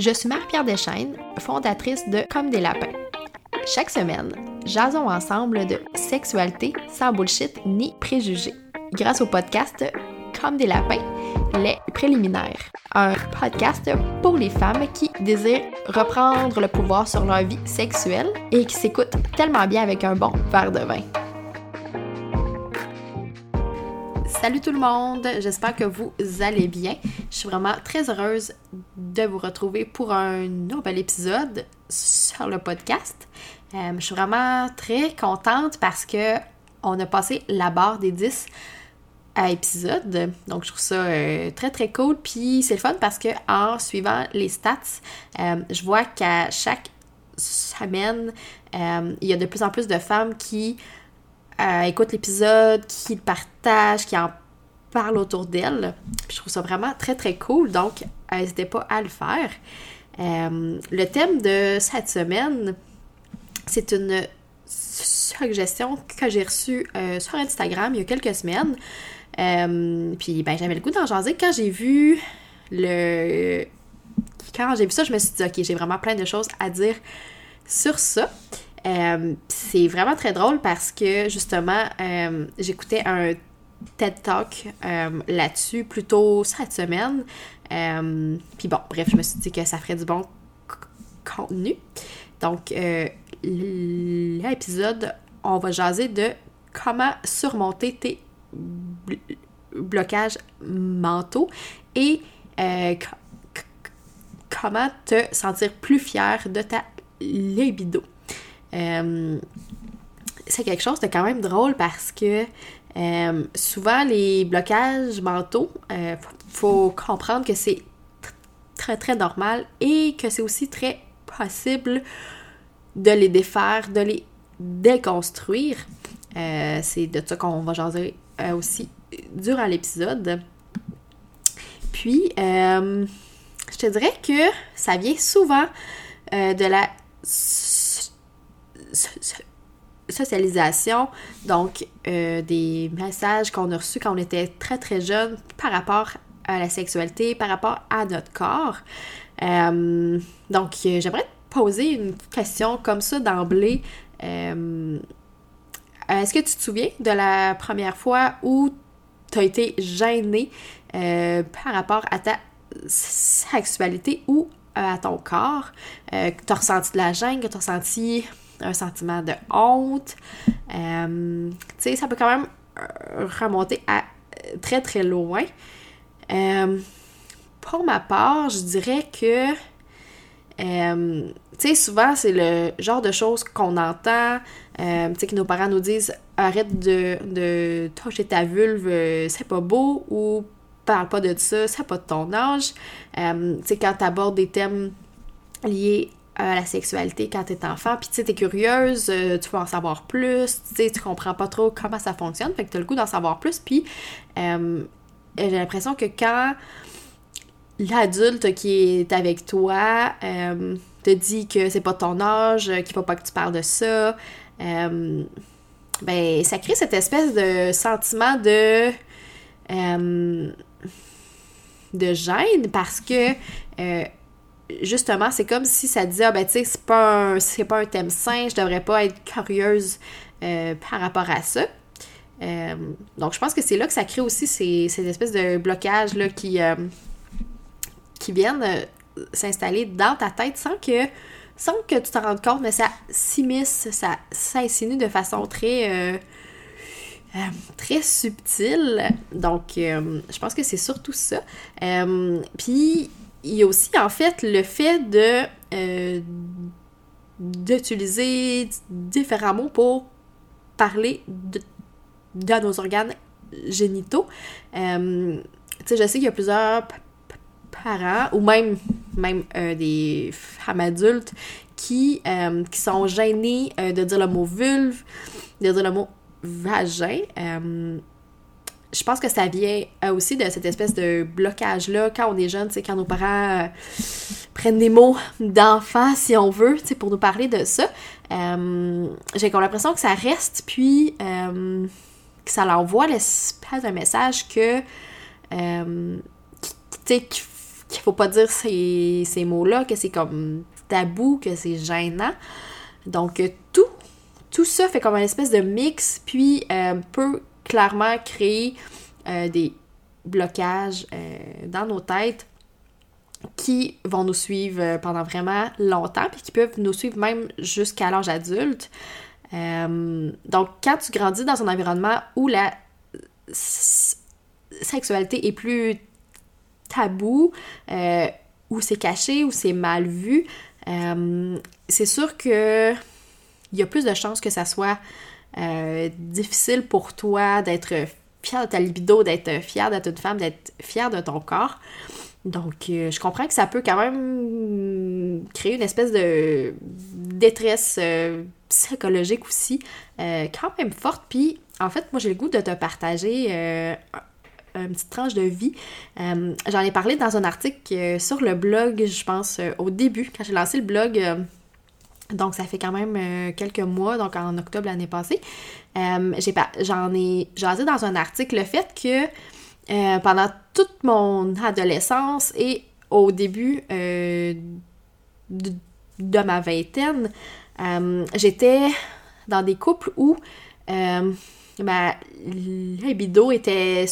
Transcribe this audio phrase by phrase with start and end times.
[0.00, 2.96] Je suis Marie-Pierre Deschaines, fondatrice de Comme des lapins.
[3.66, 4.32] Chaque semaine,
[4.64, 8.54] jasons ensemble de sexualité sans bullshit ni préjugés.
[8.94, 9.84] Grâce au podcast
[10.40, 11.04] Comme des lapins,
[11.58, 12.70] les préliminaires.
[12.94, 13.90] Un podcast
[14.22, 19.16] pour les femmes qui désirent reprendre le pouvoir sur leur vie sexuelle et qui s'écoutent
[19.36, 21.02] tellement bien avec un bon verre de vin.
[24.50, 26.96] Salut tout le monde, j'espère que vous allez bien.
[27.30, 28.52] Je suis vraiment très heureuse
[28.96, 33.28] de vous retrouver pour un nouvel épisode sur le podcast.
[33.74, 36.34] Euh, je suis vraiment très contente parce que
[36.82, 38.46] on a passé la barre des 10
[39.36, 40.32] à épisodes.
[40.48, 42.16] Donc, je trouve ça euh, très, très cool.
[42.16, 44.98] Puis, c'est le fun parce que en suivant les stats,
[45.38, 46.90] euh, je vois qu'à chaque
[47.36, 48.32] semaine,
[48.74, 50.76] il y a de plus en plus de femmes qui
[51.84, 54.30] écoutent l'épisode, qui le partagent, qui en
[54.92, 55.94] parlent autour d'elles.
[56.28, 57.70] Je trouve ça vraiment très, très cool.
[57.70, 59.50] Donc, n'hésitez pas à le faire.
[60.18, 62.74] le thème de cette semaine,
[63.66, 64.26] c'est une
[64.66, 66.86] suggestion que j'ai reçue
[67.18, 68.76] sur Instagram il y a quelques semaines.
[69.38, 71.34] Euh, puis ben, j'avais le goût d'en jaser.
[71.34, 72.18] Quand j'ai vu
[72.70, 73.64] le.
[74.54, 76.70] Quand j'ai vu ça, je me suis dit, OK, j'ai vraiment plein de choses à
[76.70, 76.94] dire
[77.66, 78.30] sur ça.
[78.86, 83.34] Euh, c'est vraiment très drôle parce que justement, euh, j'écoutais un
[83.96, 84.68] TED Talk
[85.28, 87.24] là-dessus plus tôt cette semaine.
[88.58, 90.22] Puis bon, bref, je me suis dit que ça ferait du bon
[91.24, 91.74] contenu.
[92.40, 92.74] Donc,
[93.42, 95.14] l'épisode,
[95.44, 96.30] on va jaser de
[96.72, 98.22] comment surmonter tes
[99.74, 101.48] blocages mentaux
[101.94, 102.20] et
[102.58, 102.94] euh,
[104.60, 106.84] comment te sentir plus fier de ta
[107.20, 108.02] libido.
[108.74, 109.38] Euh,
[110.46, 112.44] c'est quelque chose de quand même drôle parce que
[112.96, 117.82] euh, souvent les blocages mentaux, il faut comprendre que c'est
[118.76, 122.02] très très normal et que c'est aussi très possible
[122.96, 124.24] de les défaire, de les
[124.58, 125.76] déconstruire.
[126.34, 128.88] c'est de ça qu'on va jaser euh, aussi
[129.32, 130.40] durant l'épisode.
[131.92, 133.04] Puis, euh,
[133.70, 135.66] je te dirais que ça vient souvent
[136.32, 136.88] euh, de la
[140.10, 141.08] socialisation,
[141.46, 146.12] donc des messages qu'on a reçus quand on était très très jeune par rapport
[146.44, 148.78] à la sexualité, par rapport à notre corps.
[149.40, 153.82] donc, j'aimerais te poser une question comme ça d'emblée.
[154.22, 154.98] Euh,
[156.08, 158.70] est-ce que tu te souviens de la première fois où
[159.30, 160.50] tu as été gêné
[160.94, 162.38] euh, par rapport à ta
[162.86, 165.72] sexualité ou euh, à ton corps,
[166.10, 168.24] tu as ressenti de la gêne, que tu as ressenti
[168.60, 170.16] un sentiment de honte.
[170.68, 172.46] tu sais, ça peut quand même
[173.40, 174.04] remonter à
[174.60, 175.44] très très loin.
[177.60, 179.54] pour ma part, je dirais que
[181.60, 184.38] tu sais, souvent, c'est le genre de choses qu'on entend,
[184.80, 189.28] euh, tu sais, que nos parents nous disent arrête de, de toucher ta vulve, euh,
[189.28, 190.42] c'est pas beau, ou
[190.86, 192.72] parle pas de ça, c'est pas de ton âge.
[193.18, 194.92] Euh, tu sais, quand t'abordes des thèmes
[195.64, 196.10] liés
[196.40, 200.02] à la sexualité quand t'es enfant, puis tu sais, t'es curieuse, tu veux en savoir
[200.02, 202.94] plus, tu sais, tu comprends pas trop comment ça fonctionne, fait que t'as le goût
[202.94, 203.84] d'en savoir plus, puis
[204.36, 206.54] j'ai l'impression que quand
[207.78, 210.12] l'adulte qui est avec toi
[211.02, 214.16] te dit que c'est pas ton âge, qu'il faut pas que tu parles de ça,
[214.60, 215.24] euh,
[216.02, 218.38] ben, ça crée cette espèce de sentiment.
[219.70, 220.52] Euh,
[221.92, 223.32] de gêne parce que.
[224.70, 227.78] Euh, justement, c'est comme si ça disait, ah ben tu sais, c'est pas, un, pas
[227.80, 229.98] un thème sain, je devrais pas être curieuse
[230.40, 231.66] par rapport à ça.
[233.18, 236.14] donc, je pense que c'est là que ça crée aussi ces, ces espèces de blocages
[236.14, 236.58] là, qui,
[238.18, 238.86] qui viennent
[239.34, 241.06] s'installer dans ta tête sans que
[241.60, 246.18] sans que tu t'en rendes compte, mais ça s'immisce, ça s'insinue de façon très, euh,
[247.36, 247.38] euh,
[247.76, 249.14] très subtile.
[249.30, 251.42] Donc, euh, je pense que c'est surtout ça.
[252.56, 253.10] Puis,
[253.42, 255.46] il y a aussi, en fait, le fait de
[257.38, 260.04] d'utiliser différents mots pour
[260.76, 261.60] parler de,
[262.34, 263.14] de nos organes
[263.66, 264.26] génitaux.
[264.74, 264.80] tu
[265.86, 266.86] sais, je sais qu'il y a plusieurs
[267.70, 268.76] parents ou même,
[269.16, 271.32] même euh, des femmes adultes
[271.76, 275.02] qui, euh, qui sont gênées euh, de dire le mot vulve,
[275.60, 276.08] de dire le mot
[276.42, 277.20] vagin.
[278.92, 282.68] Je pense que ça vient aussi de cette espèce de blocage-là quand on est jeune,
[282.84, 283.70] quand nos parents
[284.54, 287.84] prennent des mots d'enfant, si on veut, pour nous parler de ça.
[288.30, 294.80] J'ai l'impression que ça reste, puis que ça l'envoie l'espèce de message que,
[297.06, 302.32] qu'il faut pas dire ces, ces mots-là, que c'est comme tabou, que c'est gênant.
[303.06, 303.40] Donc,
[303.72, 303.86] tout,
[304.50, 306.66] tout ça fait comme une espèce de mix, puis
[307.12, 307.40] peut
[307.70, 308.74] clairement créer
[309.26, 309.72] des
[310.24, 311.06] blocages
[311.66, 312.46] dans nos têtes
[313.56, 318.10] qui vont nous suivre euh, pendant vraiment longtemps, puis qui peuvent nous suivre même jusqu'à
[318.10, 318.90] l'âge adulte.
[319.52, 322.72] Euh, donc, quand tu grandis dans un environnement où la
[323.50, 325.96] sexualité est plus
[326.88, 327.52] tabou,
[327.90, 328.26] euh,
[328.68, 330.46] où c'est caché, où c'est mal vu,
[331.88, 332.92] c'est sûr que
[333.72, 334.98] il y a plus de chances que ça soit
[335.56, 337.92] difficile pour toi d'être
[338.42, 341.78] fier de ta libido, d'être fier d'être une femme, d'être fier de ton corps.
[342.44, 348.44] Donc, euh, je comprends que ça peut quand même créer une espèce de détresse euh,
[348.68, 349.80] psychologique aussi,
[350.20, 351.22] euh, quand même forte.
[351.28, 353.50] Puis, en fait, moi, j'ai le goût de te partager
[354.74, 355.74] une petite tranche de vie.
[356.16, 360.52] J'en ai parlé dans un article sur le blog, je pense, au début, quand j'ai
[360.52, 361.20] lancé le blog.
[362.34, 365.40] Donc, ça fait quand même quelques mois, donc en octobre l'année passée.
[365.94, 369.28] J'en ai jasé dans un article le fait que
[369.90, 374.54] euh, pendant toute mon adolescence et au début euh,
[375.48, 377.28] de, ma vingtaine,
[377.80, 378.88] euh, j'étais
[379.48, 380.36] dans des couples où
[380.86, 382.14] ma
[382.46, 384.04] libido était,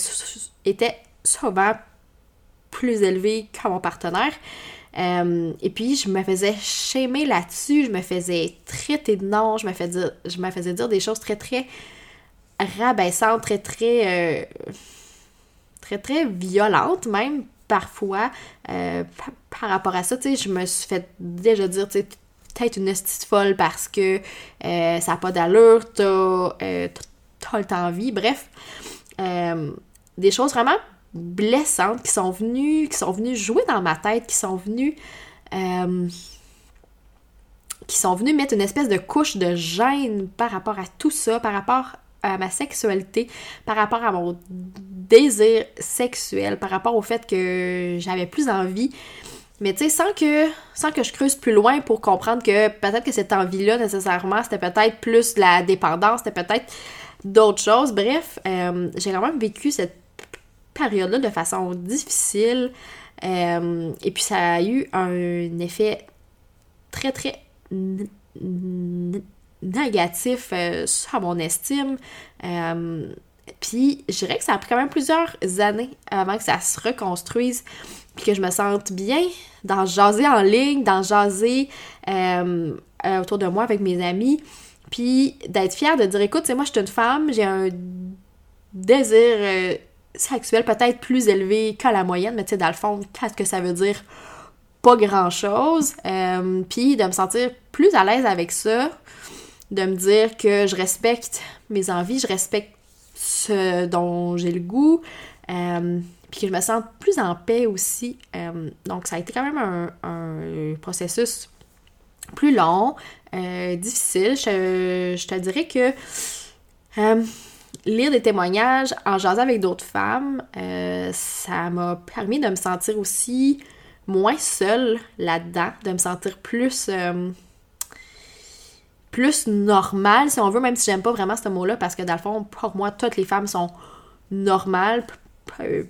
[0.64, 1.72] était souvent
[2.70, 4.32] plus élevée que mon partenaire.
[4.98, 9.72] Et puis, je me faisais shamer là-dessus, je me faisais traiter de non, je me
[9.72, 11.66] faisais dire, je me faisais dire des choses très, très
[12.78, 14.48] rabaissantes, très, très
[15.88, 18.30] très, très violente, même parfois,
[18.68, 19.04] euh,
[19.60, 20.16] par rapport à ça.
[20.16, 22.06] Tu sais, je me suis fait déjà dire, tu sais,
[22.54, 24.20] peut-être une petite folle parce que
[24.64, 26.88] euh, ça n'a pas d'allure, t'as euh,
[27.54, 28.48] le temps vie, bref.
[29.18, 30.76] des choses vraiment
[31.14, 34.96] blessantes qui sont venues, qui sont venues jouer dans ma tête, qui sont venues
[37.88, 41.40] qui sont venues mettre une espèce de couche de gêne par rapport à tout ça,
[41.40, 43.28] par rapport à ma sexualité,
[43.64, 48.90] par rapport à mon désir sexuel, par rapport au fait que j'avais plus envie.
[49.61, 53.04] Mais tu sais, sans que, sans que je creuse plus loin pour comprendre que peut-être
[53.04, 56.72] que cette envie-là, nécessairement, c'était peut-être plus la dépendance, c'était peut-être
[57.25, 57.93] d'autres choses.
[57.93, 59.96] Bref, euh, j'ai quand même vécu cette
[60.78, 62.72] période-là de façon difficile.
[63.25, 66.06] Euh, et puis ça a eu un effet
[66.90, 67.42] très, très
[69.62, 71.96] négatif euh, sur mon estime.
[72.44, 73.12] Euh,
[73.60, 76.80] puis je dirais que ça a pris quand même plusieurs années avant que ça se
[76.80, 77.64] reconstruise,
[78.14, 79.22] puis que je me sente bien
[79.64, 81.69] dans jaser en ligne, dans jaser
[82.08, 82.76] euh,
[83.20, 84.42] autour de moi avec mes amis,
[84.90, 87.69] puis d'être fière de dire écoute, c'est moi je suis une femme, j'ai un
[88.75, 89.78] désir
[90.18, 93.44] sexuel peut-être plus élevé que la moyenne, mais tu sais, dans le fond, qu'est-ce que
[93.44, 94.02] ça veut dire?
[94.82, 95.94] Pas grand-chose.
[96.68, 98.90] puis de me sentir plus à l'aise avec ça,
[99.70, 102.74] de me dire que je respecte mes envies, je respecte
[103.14, 105.02] ce dont j'ai le goût,
[105.50, 106.00] euh,
[106.30, 108.18] puis que je me sens plus en paix aussi.
[108.36, 111.50] Euh, donc, ça a été quand même un, processus
[112.36, 112.94] plus long,
[113.34, 114.36] euh, difficile.
[114.36, 115.92] Je, te dirais que
[117.84, 120.42] lire des témoignages en jasant avec d'autres femmes,
[121.12, 123.62] ça m'a permis de me sentir aussi
[124.06, 126.90] moins seule là-dedans, de me sentir plus
[129.11, 132.14] plus normal, si on veut, même si j'aime pas vraiment ce mot-là, parce que dans
[132.14, 133.68] le fond, pour moi, toutes les femmes sont
[134.30, 135.06] normales,
[135.47, 135.87] peu,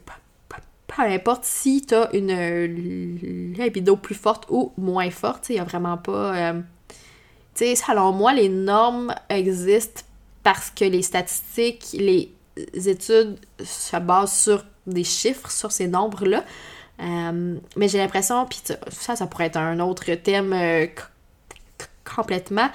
[0.96, 6.36] importe si t'as une libido plus forte ou moins forte, il y a vraiment pas...
[6.36, 6.60] Euh,
[7.54, 10.02] tu sais, selon moi, les normes existent
[10.42, 12.32] parce que les statistiques, les
[12.88, 16.44] études se basent sur des chiffres, sur ces nombres-là.
[17.00, 20.86] Euh, mais j'ai l'impression, puis ça, ça pourrait être un autre thème euh,
[22.16, 22.68] complètement.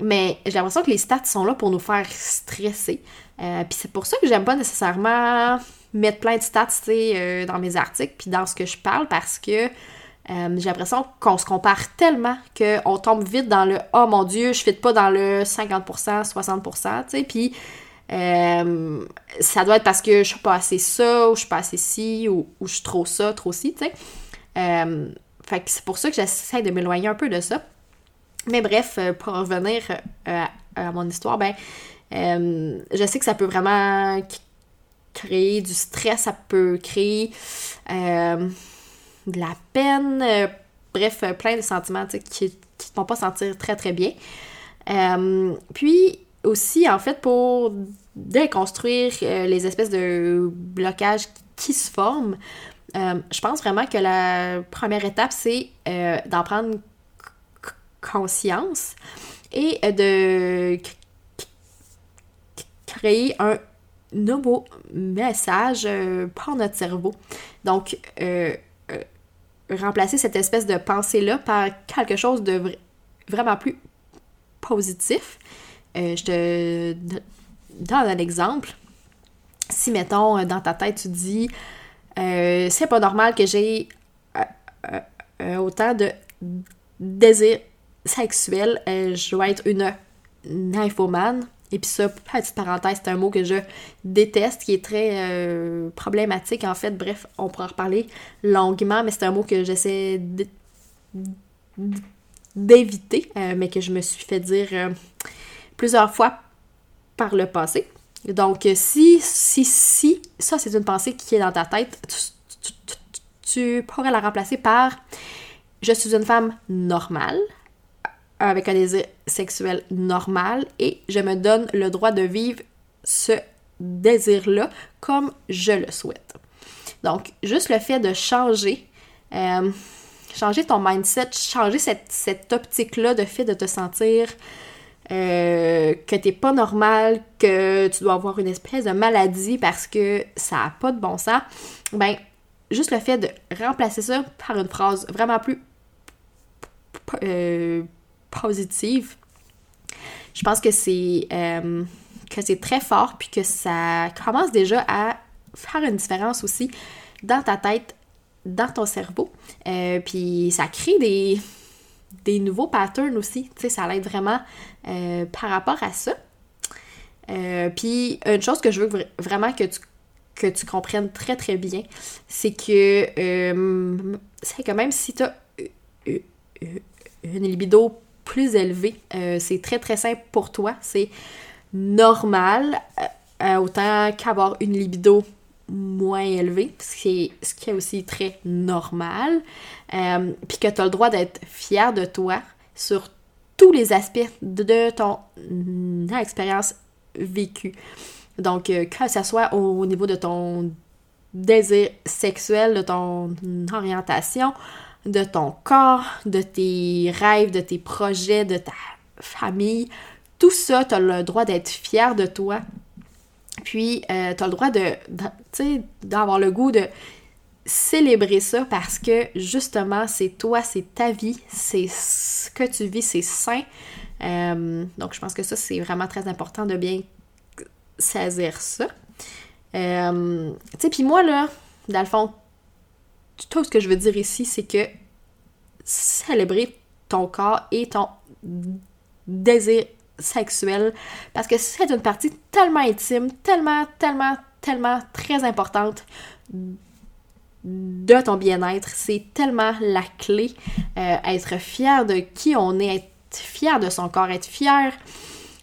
[0.00, 3.02] Mais j'ai l'impression que les stats sont là pour nous faire stresser.
[3.40, 5.58] Euh, puis c'est pour ça que j'aime pas nécessairement
[5.92, 9.38] mettre plein de stats euh, dans mes articles puis dans ce que je parle parce
[9.38, 9.68] que
[10.30, 14.52] euh, j'ai l'impression qu'on se compare tellement qu'on tombe vite dans le Oh mon Dieu,
[14.52, 17.22] je ne pas dans le 50%, 60%, tu sais.
[17.24, 17.54] Puis
[18.08, 21.76] ça doit être parce que je suis pas assez ça, ou je suis pas assez
[21.76, 23.92] ci, ou, je suis trop ça, trop ci, tu sais.
[24.54, 27.62] fait que c'est pour ça que j'essaie de m'éloigner un peu de ça.
[28.48, 29.82] Mais bref, euh, pour revenir
[30.28, 30.44] euh,
[30.76, 31.54] à, mon histoire, ben,
[32.14, 34.20] euh, je sais que ça peut vraiment
[35.12, 37.32] créer du stress, ça peut créer
[39.26, 40.24] de la peine,
[40.94, 44.12] bref, plein de sentiments qui ne te font pas sentir très très bien.
[45.74, 47.72] puis aussi, en fait, pour
[48.14, 52.36] déconstruire les espèces de blocages qui se forment,
[52.94, 55.70] je pense vraiment que la première étape, c'est
[56.26, 56.78] d'en prendre
[58.00, 58.94] conscience
[59.52, 60.78] et de
[62.86, 63.58] créer un
[64.12, 65.88] nouveau message
[66.34, 67.12] pour notre cerveau.
[67.64, 67.98] Donc,
[69.70, 72.76] remplacer cette espèce de pensée-là par quelque chose de
[73.28, 73.78] vraiment plus
[74.60, 75.38] positif.
[75.94, 78.74] je te donne un exemple.
[79.68, 81.48] Si, mettons, dans ta tête, tu dis
[82.18, 83.88] euh, c'est pas normal que j'ai
[84.36, 85.00] euh,
[85.42, 86.10] euh, autant de
[86.98, 87.58] désir
[88.04, 89.94] sexuel, je dois être une
[90.48, 91.46] nymphomane.
[91.72, 93.56] Et puis ça, petite parenthèse, c'est un mot que je
[94.04, 96.96] déteste, qui est très problématique en fait.
[96.96, 98.06] Bref, on pourra en reparler
[98.42, 100.20] longuement, mais c'est un mot que j'essaie
[102.54, 104.68] d'éviter, mais que je me suis fait dire
[105.76, 106.38] plusieurs fois
[107.16, 107.88] par le passé.
[108.28, 112.00] Donc, si, si, si, ça c'est une pensée qui est dans ta tête,
[113.42, 114.92] tu, pourrais la remplacer par
[115.82, 117.38] je suis une femme normale,
[118.38, 122.60] avec un désir sexuel normal, et je me donne le droit de vivre
[123.04, 123.32] ce
[123.80, 126.34] désir-là comme je le souhaite.
[127.02, 128.86] Donc, juste le fait de changer,
[129.34, 129.70] euh,
[130.34, 134.28] changer ton mindset, changer cette, optique-là de fait de te sentir
[135.12, 140.24] euh, que t'es pas normal, que tu dois avoir une espèce de maladie parce que
[140.34, 141.42] ça a pas de bon sens,
[141.92, 142.16] ben,
[142.70, 145.62] juste le fait de remplacer ça par une phrase vraiment plus
[147.22, 147.82] euh,
[148.40, 149.16] positive,
[150.34, 151.84] je pense que c'est euh,
[152.30, 155.16] que c'est très fort puis que ça commence déjà à
[155.54, 156.70] faire une différence aussi
[157.22, 157.94] dans ta tête,
[158.44, 159.32] dans ton cerveau.
[160.04, 161.40] puis ça crée des,
[162.24, 163.44] des nouveaux patterns aussi.
[163.54, 164.40] Tu sais, ça l'aide vraiment
[164.88, 166.14] euh, par rapport à ça.
[167.30, 169.80] Euh, puis une chose que je veux vraiment que tu,
[170.34, 171.82] que tu comprennes très très bien,
[172.28, 175.34] c'est que euh, c'est que même si tu as
[176.06, 179.00] une libido plus élevée,
[179.38, 180.74] c'est très très simple pour toi.
[180.82, 181.08] C'est
[181.72, 182.78] normal,
[183.40, 185.24] autant qu'avoir une libido
[185.68, 187.32] moins élevée, ce qui
[187.66, 189.42] est, aussi très normal.
[189.94, 192.42] Euh, puis que tu as le droit d'être fier de toi
[192.74, 193.08] sur
[193.56, 195.18] tous les aspects de ton
[196.14, 196.74] expérience
[197.18, 197.72] vécue.
[198.38, 200.70] Donc, euh, que ce soit au niveau de ton
[201.32, 203.34] désir sexuel, de ton
[203.72, 204.52] orientation,
[205.06, 208.72] de ton corps, de tes rêves, de tes projets, de ta
[209.20, 209.88] famille,
[210.38, 212.60] tout ça, tu as le droit d'être fier de toi.
[213.64, 214.92] Puis, euh, tu as le droit de,
[216.02, 216.86] d'avoir le goût de
[217.64, 223.02] célébrer ça parce que justement, c'est toi, c'est ta vie, c'est ce que tu vis,
[223.02, 223.62] c'est sain.
[224.22, 227.00] Euh, donc, je pense que ça, c'est vraiment très important de bien
[227.98, 228.88] saisir ça.
[229.74, 231.48] Euh, tu sais, puis moi, là,
[231.88, 232.32] dans le fond,
[233.50, 234.88] tout ce que je veux dire ici, c'est que
[235.84, 236.76] célébrer
[237.08, 238.08] ton corps et ton
[239.26, 239.84] désir
[240.18, 240.94] sexuel
[241.34, 246.04] parce que c'est une partie tellement intime, tellement, tellement, tellement très importante
[247.64, 248.88] de ton bien-être.
[248.88, 250.54] C'est tellement la clé.
[250.96, 254.92] Euh, être fier de qui on est, être fier de son corps, être fier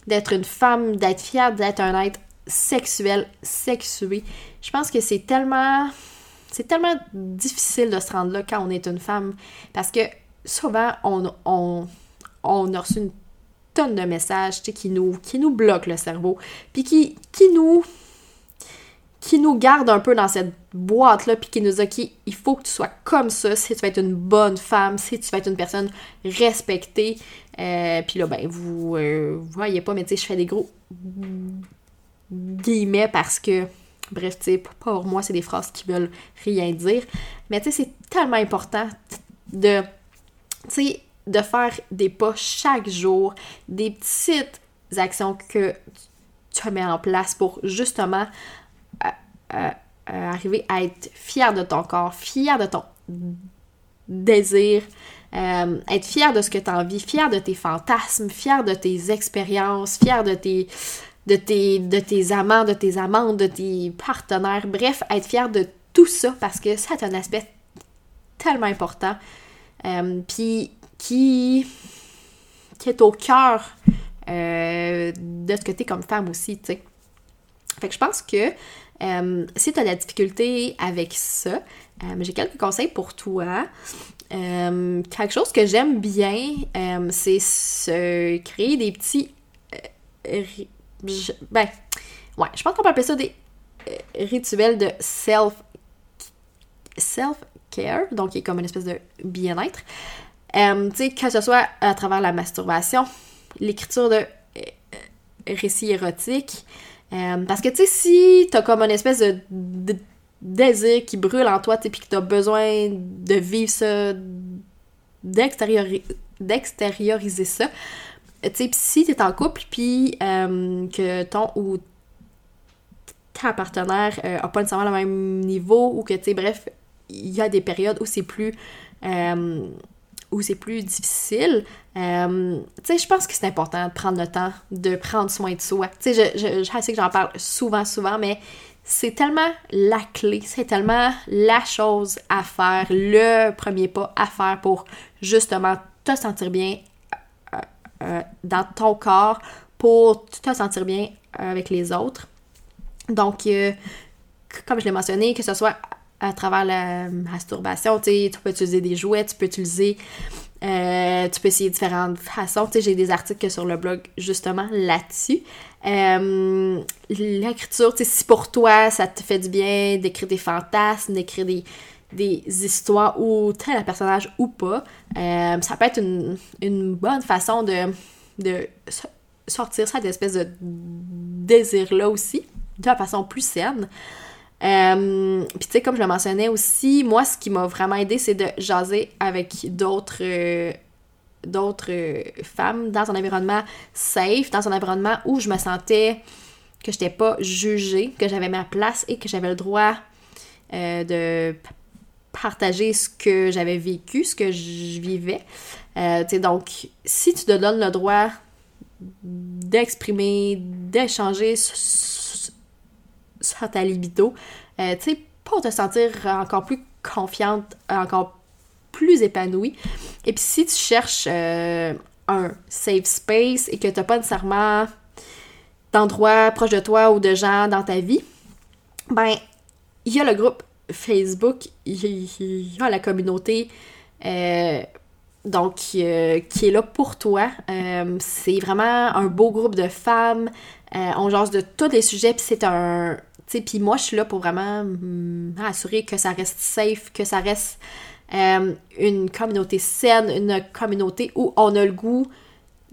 [0.06, 4.22] d'être une femme, d'être fier d'être un être sexuel, sexué.
[4.60, 5.88] Je pense que c'est tellement
[6.54, 9.34] c'est tellement difficile de se rendre là quand on est une femme
[9.72, 10.00] parce que
[10.44, 11.88] souvent on, on,
[12.44, 13.10] on a reçu une
[13.74, 16.38] tonne de messages qui nous, qui nous bloquent le cerveau,
[16.72, 17.84] puis qui, qui nous
[19.20, 22.64] qui nous garde un peu dans cette boîte-là, puis qui nous dit il faut que
[22.64, 25.48] tu sois comme ça si tu vas être une bonne femme, si tu vas être
[25.48, 25.90] une personne
[26.26, 27.18] respectée.
[27.58, 30.68] Euh, puis là, ben, vous, euh, voyez pas, mais tu sais, je fais des gros
[32.30, 33.66] guillemets parce que,
[34.10, 36.10] bref, tu sais, pour moi, c'est des phrases qui veulent
[36.44, 37.02] rien dire.
[37.50, 38.88] Mais tu sais, c'est tellement important
[39.52, 43.34] de, tu sais, de faire des pas chaque jour,
[43.68, 44.60] des petites
[44.96, 45.74] actions que
[46.50, 48.26] tu mets en place pour justement
[49.04, 49.08] euh,
[49.54, 49.70] euh,
[50.30, 52.82] arriver à être fier de ton corps, fier de ton
[54.06, 54.82] désir,
[55.34, 58.74] euh, être fier de ce que tu as envie, fier de tes fantasmes, fier de
[58.74, 60.68] tes expériences, fier de tes,
[61.26, 64.66] de tes, de tes amants, de tes amantes, de tes partenaires.
[64.66, 67.46] Bref, être fier de tout ça parce que ça un aspect
[68.38, 69.16] tellement important.
[70.28, 71.66] Puis qui,
[72.78, 73.76] qui est au cœur
[74.26, 75.12] de
[75.56, 76.82] ce que comme femme aussi, tu sais.
[77.80, 78.52] Fait que je pense que
[79.02, 81.62] euh, si tu as de la difficulté avec ça,
[82.02, 83.66] euh, j'ai quelques conseils pour toi.
[84.32, 86.54] Euh, quelque chose que j'aime bien,
[87.10, 89.34] c'est se créer des petits.
[91.50, 91.68] Ben,
[92.38, 93.34] ouais, je pense qu'on peut appeler ça des
[94.18, 95.54] rituels de self
[96.96, 99.80] self-care, donc qui est comme une espèce de bien-être.
[100.56, 103.04] Euh, tu sais, que ce soit à travers la masturbation,
[103.58, 104.26] l'écriture de euh,
[105.46, 106.64] récits érotiques.
[107.12, 109.38] Euh, parce que, tu sais, si t'as comme une espèce de,
[110.40, 114.12] désir qui brûle en toi, tu puis que t'as besoin de vivre ça,
[115.22, 117.70] d'extérioriser ça,
[118.50, 121.78] tu sais, si t'es en couple, puis que ton ou
[123.32, 126.68] ta partenaire a pas nécessairement le même niveau, ou que, tu sais, bref,
[127.08, 128.54] il y a des périodes où c'est plus
[130.34, 131.64] où c'est plus difficile,
[131.96, 135.54] euh, tu sais, je pense que c'est important de prendre le temps de prendre soin
[135.54, 135.88] de soi.
[136.00, 138.40] Tu sais, je, sais que j'en parle souvent, souvent, mais
[138.82, 144.58] c'est tellement la clé, c'est tellement la chose à faire, le premier pas à faire
[144.60, 144.84] pour
[145.22, 146.78] justement te sentir bien
[148.04, 149.40] euh, euh, dans ton corps,
[149.78, 152.28] pour te sentir bien avec les autres.
[153.08, 153.48] Donc,
[154.66, 155.76] comme je l'ai mentionné, que ce soit
[156.20, 157.98] à travers la masturbation.
[158.00, 159.96] Tu peux utiliser des jouets, tu peux utiliser.
[160.62, 162.66] Euh, tu peux essayer différentes façons.
[162.66, 165.42] Tu j'ai des articles sur le blog justement là-dessus.
[165.84, 166.80] Euh,
[167.10, 171.44] l'écriture, tu sais, si pour toi ça te fait du bien d'écrire des fantasmes, d'écrire
[171.44, 171.62] des,
[172.14, 174.84] des histoires ou tel un personnage ou pas,
[175.16, 176.00] euh, ça peut être
[176.60, 177.92] une, bonne façon de,
[178.38, 178.68] de
[179.46, 182.46] sortir ça d'espèce de désir-là aussi,
[182.78, 183.88] de façon plus saine.
[184.62, 188.18] Euh, Puis tu sais, comme je le mentionnais aussi, moi, ce qui m'a vraiment aidé,
[188.18, 190.72] c'est de jaser avec d'autres euh,
[191.44, 191.92] d'autres
[192.42, 196.22] femmes dans un environnement safe, dans un environnement où je me sentais
[196.82, 199.94] que je n'étais pas jugée, que j'avais ma place et que j'avais le droit
[200.72, 201.54] de
[202.42, 205.40] partager ce que j'avais vécu, ce que je vivais.
[205.96, 208.30] sais, donc, si tu te donnes le droit
[209.22, 212.52] d'exprimer, d'échanger sur
[213.70, 214.34] ta libido.
[214.80, 214.96] Euh,
[215.44, 218.38] pour te sentir encore plus confiante, encore
[218.92, 219.76] plus épanouie.
[220.24, 221.94] Et puis si tu cherches euh,
[222.28, 224.86] un safe space et que tu n'as pas nécessairement
[225.92, 228.24] d'endroits proches de toi ou de gens dans ta vie,
[229.10, 229.34] ben,
[230.06, 233.68] il y a le groupe Facebook, il y a la communauté.
[234.24, 234.82] Euh,
[235.44, 237.50] donc, qui est là pour toi.
[238.18, 240.48] c'est vraiment un beau groupe de femmes.
[240.94, 244.40] on jase de tous les sujets, puis c'est un, puis moi, je suis là pour
[244.40, 247.78] vraiment m'assurer que ça reste safe, que ça reste
[248.32, 252.26] euh, une communauté saine, une communauté où on a le goût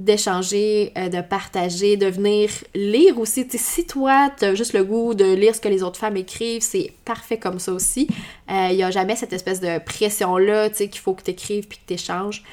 [0.02, 3.46] d'échanger, euh, de partager, de venir lire aussi.
[3.50, 6.64] si toi, tu as juste le goût de lire ce que les autres femmes écrivent,
[6.64, 8.08] c'est parfait comme ça aussi.
[8.50, 11.32] Il euh, n'y a jamais cette espèce de pression-là, tu sais, qu'il faut que tu
[11.32, 12.44] écrives puis que tu échanges.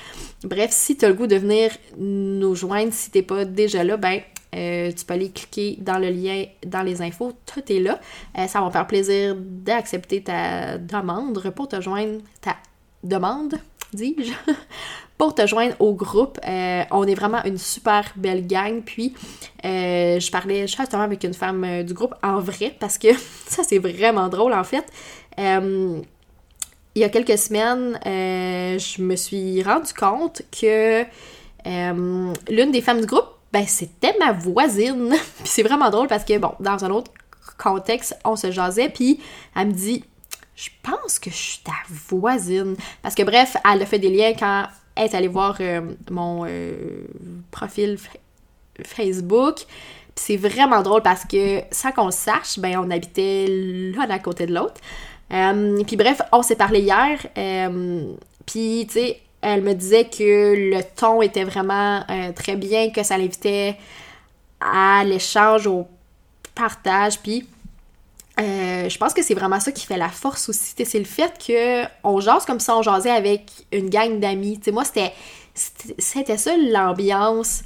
[0.44, 3.96] Bref, si tu as le goût de venir nous joindre, si t'es pas déjà là,
[3.96, 4.20] ben
[4.54, 7.98] euh, tu peux aller cliquer dans le lien dans les infos, tout est là.
[8.46, 12.56] Ça va me faire plaisir d'accepter ta demande pour te joindre, ta
[13.02, 13.54] demande,
[13.92, 14.32] dis-je,
[15.18, 16.38] pour te joindre au groupe.
[16.46, 18.82] Euh, on est vraiment une super belle gang.
[18.82, 19.14] Puis,
[19.62, 23.08] je parlais justement avec une femme du groupe en vrai parce que
[23.46, 24.86] ça, c'est vraiment drôle en fait.
[25.36, 26.02] il
[26.94, 31.04] y a quelques semaines, je me suis rendu compte que
[31.66, 35.10] l'une des femmes du groupe ben c'était ma voisine.
[35.38, 37.12] puis c'est vraiment drôle parce que, bon, dans un autre
[37.56, 39.20] contexte, on se jasait, puis
[39.56, 40.04] elle me dit
[40.54, 42.76] Je pense que je suis ta voisine.
[43.02, 44.66] Parce que, bref, elle a fait des liens quand
[44.98, 45.80] est allée voir euh,
[46.10, 47.06] mon euh,
[47.50, 47.98] profil
[48.84, 49.60] Facebook.
[50.14, 54.46] C'est vraiment drôle parce que, sans qu'on le sache, ben on habitait l'un à côté
[54.46, 54.80] de l'autre.
[55.32, 57.18] Euh, puis bref, on s'est parlé hier.
[58.46, 63.16] puis, tu sais, elle me disait que le ton était vraiment très bien, que ça
[63.16, 63.76] l'invitait
[64.60, 65.86] à l'échange, au
[66.56, 67.46] partage, puis
[68.38, 70.74] euh, je pense que c'est vraiment ça qui fait la force aussi.
[70.84, 74.60] C'est le fait qu'on jase comme ça, on jasait avec une gang d'amis.
[74.72, 75.12] moi, c'était
[75.54, 77.62] c'était ça l'ambiance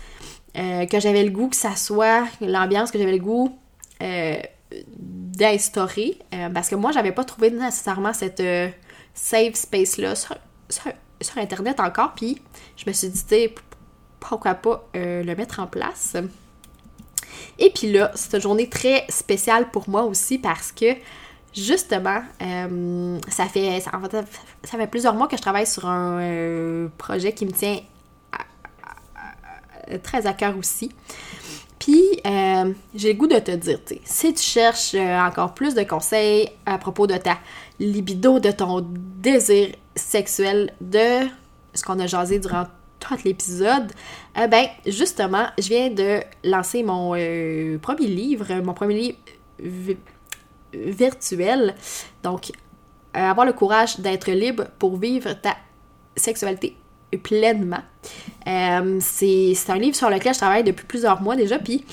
[0.57, 3.57] euh, que j'avais le goût que ça soit, l'ambiance que j'avais le goût
[4.97, 6.19] d'instaurer.
[6.53, 8.43] parce que moi, j'avais pas trouvé nécessairement cette
[9.15, 12.43] safe space-là sur Internet encore, puis
[12.77, 13.49] je me suis dit,
[14.29, 16.17] pourquoi pas euh, le mettre en place.
[17.59, 20.95] Et puis là, c'est une journée très spéciale pour moi aussi parce que
[21.55, 23.91] justement, euh, ça, fait, ça,
[24.65, 27.79] ça, fait plusieurs mois que je travaille sur un euh, projet qui me tient
[30.03, 30.91] très à cœur aussi.
[31.79, 32.01] Puis,
[32.95, 37.09] j'ai le goût de te dire, si tu cherches encore plus de conseils à propos
[37.09, 37.39] de ta
[37.81, 41.27] libido, de ton désir sexuel de
[41.75, 42.67] ce qu'on a jasé durant
[43.03, 43.93] tout l'épisode,
[44.41, 49.17] eh ben justement, je viens de lancer mon euh, premier livre, mon premier
[49.61, 49.99] livre
[50.73, 51.75] virtuel.
[52.23, 52.53] Donc,
[53.15, 55.57] avoir le courage d'être libre pour vivre ta
[56.17, 56.77] sexualité
[57.19, 57.83] pleinement.
[58.47, 61.85] Euh, c'est un livre sur lequel je travaille depuis plusieurs mois déjà, puis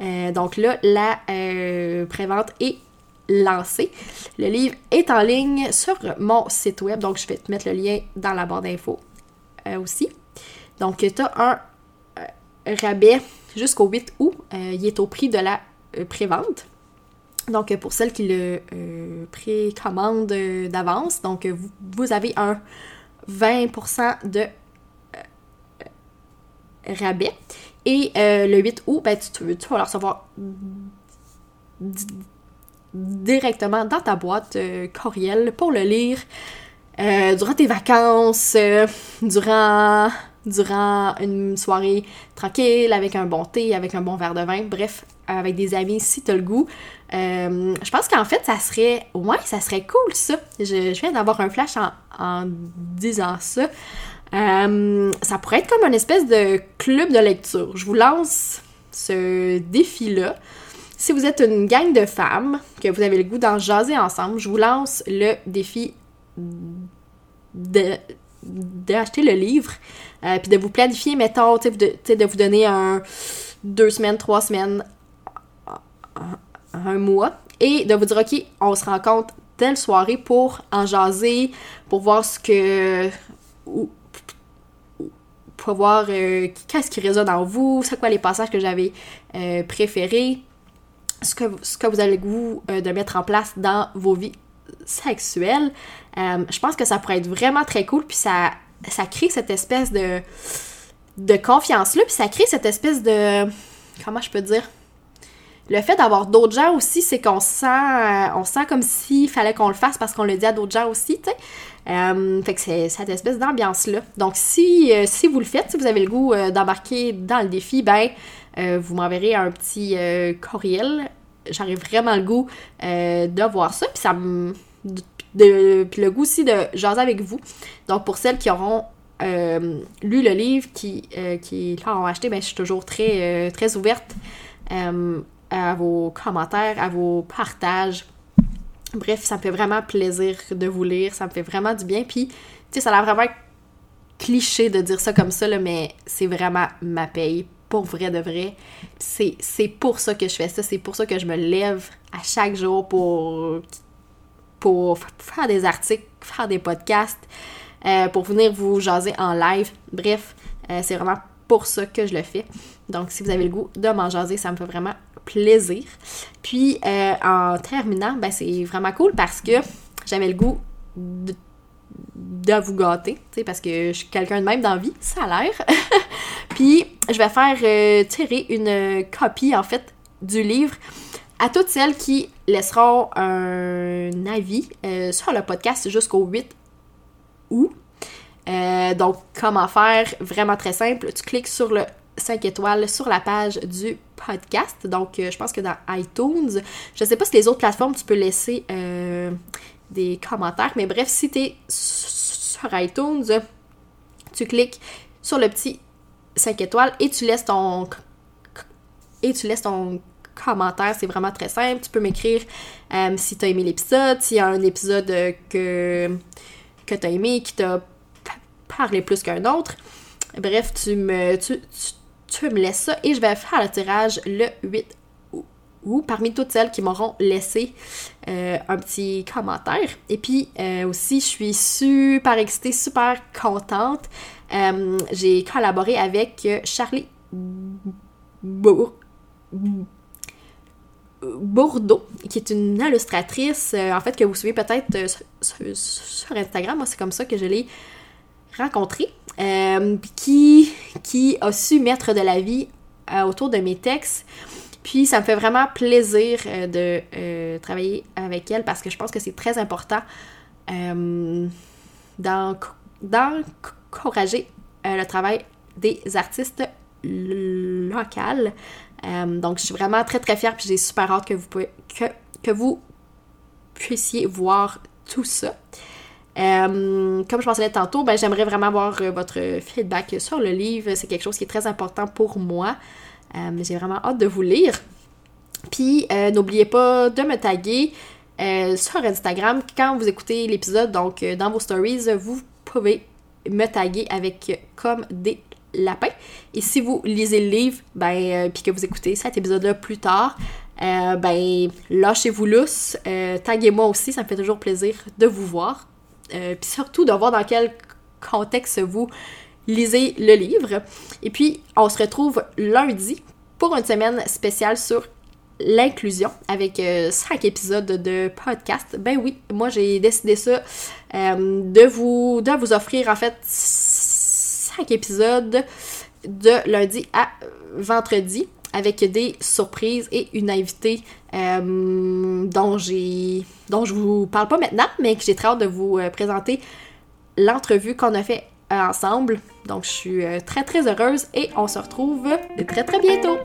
[0.00, 2.76] euh, donc là, la euh, prévente est
[3.28, 3.90] lancée.
[4.38, 7.74] Le livre est en ligne sur mon site web, donc je vais te mettre le
[7.74, 9.00] lien dans la barre d'infos
[9.82, 10.08] aussi.
[10.80, 13.20] Donc, tu as un rabais
[13.56, 14.34] jusqu'au 8 août.
[14.52, 15.60] il est au prix de la
[16.08, 16.66] prévente.
[17.48, 18.60] Donc, pour celles qui le
[19.30, 20.32] précommandent
[20.70, 21.46] d'avance, donc
[21.96, 22.60] vous, avez un
[23.30, 24.46] 20% de
[26.86, 27.32] rabais.
[27.84, 30.26] Et euh, le 8 août, ben, tu, tu, vas le recevoir
[32.92, 36.18] directement dans ta boîte euh, courriel pour le lire
[36.98, 38.56] euh, durant tes vacances,
[39.22, 40.08] durant,
[40.46, 45.04] durant une soirée tranquille, avec un bon thé, avec un bon verre de vin, bref,
[45.26, 46.66] avec des amis si t'as le goût.
[47.12, 49.06] je pense qu'en fait, ça serait.
[49.14, 50.36] Ouais, ça serait cool ça.
[50.58, 51.76] Je, viens d'avoir un flash
[52.18, 53.68] en, disant ça.
[54.34, 57.76] Euh, ça pourrait être comme une espèce de club de lecture.
[57.76, 60.36] Je vous lance ce défi-là.
[60.96, 64.38] Si vous êtes une gang de femmes, que vous avez le goût d'en jaser ensemble,
[64.40, 65.94] je vous lance le défi
[68.42, 69.72] d'acheter le livre,
[70.24, 73.02] euh, puis de vous planifier, mettons, de, de vous donner un
[73.64, 74.84] deux semaines, trois semaines,
[76.72, 81.50] un mois, et de vous dire, OK, on se rencontre telle soirée pour en jaser,
[81.88, 83.10] pour voir ce que
[85.56, 88.92] pour voir euh, qu'est-ce qui résonne en vous, c'est quoi les passages que j'avais
[89.34, 90.38] euh, préférés,
[91.20, 94.32] ce que, ce que vous avez le goût de mettre en place dans vos vies
[94.84, 95.72] sexuelles.
[96.18, 98.50] Je pense que ça pourrait être vraiment très cool, puis ça,
[98.88, 100.20] ça crée cette espèce de,
[101.16, 103.48] de confiance-là, puis ça crée cette espèce de...
[104.04, 104.62] Comment je peux dire?
[105.70, 107.66] le fait d'avoir d'autres gens aussi, c'est qu'on sent,
[108.34, 110.88] on sent comme s'il fallait qu'on le fasse parce qu'on le dit à d'autres gens
[110.88, 111.36] aussi, tu sais.
[111.88, 114.00] Euh, fait que c'est cette espèce d'ambiance-là.
[114.16, 117.40] Donc, si, euh, si vous le faites, si vous avez le goût euh, d'embarquer dans
[117.40, 118.10] le défi, ben,
[118.80, 119.96] vous m'enverrez un petit
[120.40, 121.08] courriel.
[121.48, 122.48] J'aurais vraiment le goût
[122.82, 123.86] de voir ça.
[123.86, 124.52] Puis ça me.
[125.36, 127.40] Puis le goût aussi de jaser avec vous.
[127.88, 128.84] Donc, pour celles qui auront
[129.20, 131.08] lu le livre, qui,
[131.42, 134.14] qui l'ont acheté, ben, je suis toujours très, très ouverte
[135.50, 138.04] à vos commentaires, à vos partages.
[138.94, 142.04] Bref, ça me fait vraiment plaisir de vous lire, ça me fait vraiment du bien.
[142.04, 142.34] Puis, tu
[142.70, 143.30] sais, ça a l'air vraiment
[144.18, 148.18] cliché de dire ça comme ça, là, mais c'est vraiment ma paye, pour vrai de
[148.18, 148.56] vrai.
[148.98, 152.22] C'est pour ça que je fais ça, c'est pour ça que je me lève à
[152.22, 153.60] chaque jour pour,
[154.60, 157.18] pour faire des articles, faire des podcasts,
[157.86, 159.70] euh, pour venir vous jaser en live.
[159.92, 160.34] Bref,
[160.70, 162.44] euh, c'est vraiment pour ça que je le fais.
[162.88, 164.94] Donc, si vous avez le goût de m'en jaser, ça me fait vraiment
[165.24, 165.84] plaisir.
[166.42, 169.52] Puis, euh, en terminant, ben, c'est vraiment cool parce que
[170.06, 170.60] j'avais le goût
[170.96, 171.34] de,
[172.60, 175.52] vous gâter, parce que je suis quelqu'un de même dans la vie, ça a l'air.
[176.50, 180.74] Puis, je vais faire tirer une copie, en fait, du livre
[181.38, 186.54] à toutes celles qui laisseront un avis euh, sur le podcast jusqu'au 8
[187.50, 187.72] août.
[188.96, 190.06] donc, comment faire?
[190.20, 191.12] Vraiment très simple.
[191.12, 191.84] Tu cliques sur le
[192.18, 194.86] 5 étoiles sur la page du podcast.
[194.86, 196.60] Donc, euh, je pense que dans iTunes,
[196.94, 199.32] je ne sais pas si les autres plateformes, tu peux laisser euh,
[199.90, 200.72] des commentaires.
[200.76, 203.24] Mais bref, si tu es sur iTunes,
[204.32, 204.80] tu cliques
[205.22, 205.80] sur le petit
[206.36, 207.88] 5 étoiles et tu laisses ton
[209.20, 210.00] et tu laisses ton
[210.42, 211.80] commentaire, c'est vraiment très simple.
[211.82, 212.42] Tu peux m'écrire
[212.94, 215.06] euh, si tu as aimé l'épisode, s'il y a un épisode
[215.48, 216.16] que,
[216.86, 217.80] que tu as aimé, qui t'a
[218.68, 219.74] parlé plus qu'un autre.
[220.36, 224.96] Bref, tu me, tu, me laisses ça et je vais faire le tirage le 8
[225.84, 227.72] ou parmi toutes celles qui m'auront laissé
[228.28, 229.88] euh, un petit commentaire.
[230.08, 234.08] Et puis euh, aussi, je suis super excitée, super contente.
[234.52, 237.06] Euh, j'ai collaboré avec Charlie
[241.36, 244.86] Bourdeau, qui est une illustratrice, en fait, que vous suivez peut-être
[245.40, 246.76] sur, Instagram.
[246.76, 247.66] Moi, c'est comme ça que je l'ai
[248.56, 249.12] rencontrée.
[249.40, 250.72] Euh, qui,
[251.04, 252.66] qui a su mettre de la vie
[253.12, 254.26] euh, autour de mes textes.
[254.82, 259.12] Puis ça me fait vraiment plaisir euh, de travailler avec elle parce que je pense
[259.12, 260.00] que c'est très important
[262.18, 264.48] d'encourager
[264.84, 265.44] le travail
[265.76, 266.64] des artistes
[267.04, 268.52] locales.
[269.02, 271.70] Donc je suis vraiment très très fière puis j'ai super hâte que vous, pouvez,
[272.52, 272.80] vous
[273.74, 275.54] puissiez voir tout ça.
[276.38, 280.94] Euh, comme je mentionnais tantôt, ben, j'aimerais vraiment avoir euh, votre feedback sur le livre.
[280.94, 282.76] C'est quelque chose qui est très important pour moi.
[283.34, 284.74] Euh, j'ai vraiment hâte de vous lire.
[285.72, 287.92] Puis, n'oubliez pas de me taguer
[288.76, 290.92] sur Instagram quand vous écoutez l'épisode.
[290.92, 293.04] Donc, dans vos stories, vous pouvez
[293.50, 295.42] me taguer avec comme des
[295.74, 296.08] lapins.
[296.54, 300.36] Et si vous lisez le livre, ben, puis que vous écoutez cet épisode-là plus tard,
[300.80, 302.96] ben, lâchez-vous lousse.
[303.44, 305.88] taguez-moi aussi, ça me fait toujours plaisir de vous voir.
[306.28, 307.74] Puis surtout de voir dans quel
[308.20, 309.08] contexte vous
[309.66, 310.82] lisez le livre.
[311.22, 313.22] Et puis, on se retrouve lundi
[313.58, 315.06] pour une semaine spéciale sur
[315.60, 318.96] l'inclusion avec euh, cinq épisodes de podcast.
[318.98, 320.62] Ben oui, moi j'ai décidé ça
[321.14, 323.34] euh, de, vous, de vous offrir en fait
[324.78, 325.64] cinq épisodes
[326.26, 327.28] de lundi à
[327.74, 331.00] vendredi avec des surprises et une invitée
[331.34, 335.66] euh, dont j'ai dont je vous parle pas maintenant mais que j'ai très hâte de
[335.66, 336.60] vous présenter
[337.36, 339.40] l'entrevue qu'on a fait ensemble.
[339.66, 342.28] Donc, je suis euh, très, très heureuse et on se retrouve
[342.66, 343.38] très, très bientôt.